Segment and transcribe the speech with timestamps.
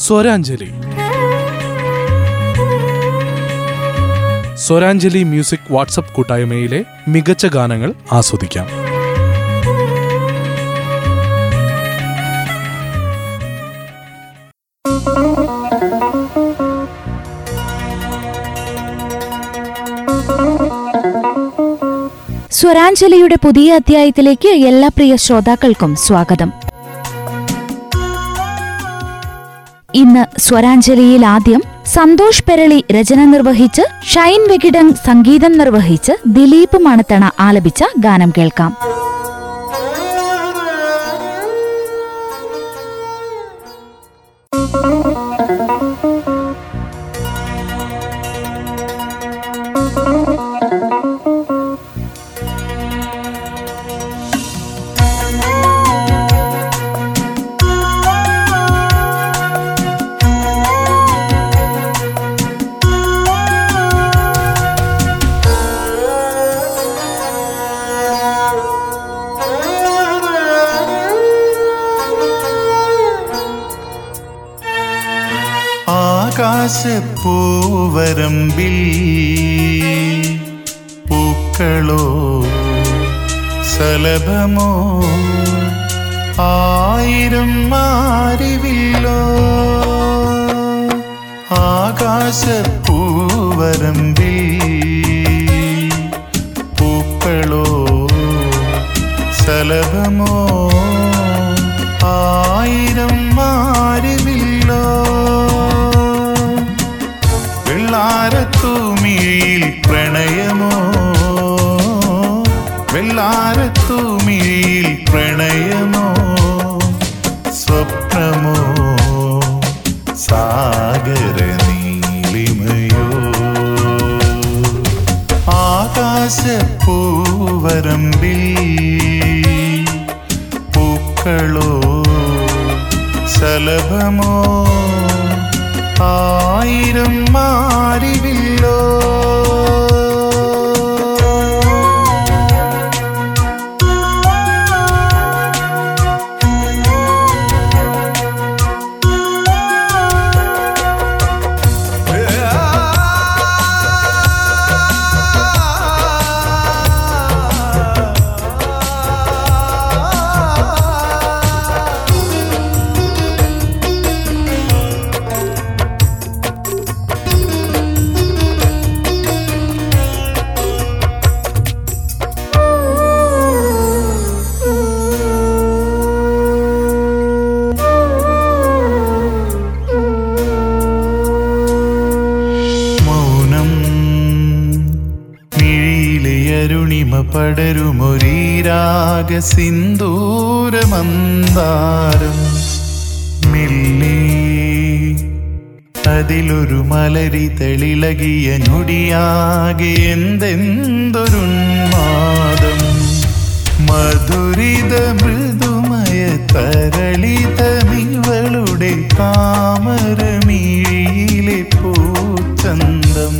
[0.00, 0.70] സ്വരാഞ്ജലി.
[4.56, 8.68] സ്വരാഞ്ജലി music WhatsApp കൂട്ടായ്മയിലെ മികച്ച ഗാനങ്ങൾ ആസ്വദിക്കാം.
[22.50, 26.69] സ്വരാഞ്ജലിയുടെ പുതിയ അധ്യായത്തിലേക്ക് എല്ലാ പ്രിയ ശ്രോതാക്കൾക്കും സ്വാഗതം.
[29.94, 38.32] ഇന്ന് സ്വരാഞ്ജലിയിൽ ആദ്യം സന്തോഷ് പെരളി രചന നിർവഹിച്ച് ഷൈൻ വെകിടങ് സംഗീതം നിർവഹിച്ച് ദിലീപ് മണത്തണ ആലപിച്ച ഗാനം
[38.38, 38.76] കേൾക്കാം.
[76.72, 78.76] ആകാശപ്പൂവരമ്പിൽ
[81.08, 82.04] പൂക്കളോ
[83.70, 84.68] സലഭമോ
[86.44, 89.16] ആയിരം മാറിവില്ലോ
[93.00, 94.38] ആകാശപ്പൂവരമ്പിൽ
[127.82, 128.40] ആകാശപ്പൂവരമ്പിൽ
[130.74, 131.70] പൂക്കളോ
[133.34, 134.34] സലഭമോ
[136.08, 137.69] ആയിരം മാറിവില്ലോ
[189.30, 192.38] പടരുമൊരീരാഗ സിന്ദൂരമന്ദാരം.
[193.52, 194.18] മില്ലി
[196.08, 202.80] അതിലൊരു മലരി തെളിളകിയ ഞൊടിയാകെ എന്തെന്തൊരുന്മാദം.
[203.86, 206.20] മധുരിത മൃദുമയ
[206.54, 213.34] തരളിതമിവളുടെ താമരമീഴിയിലെ പൂച്ചന്തം.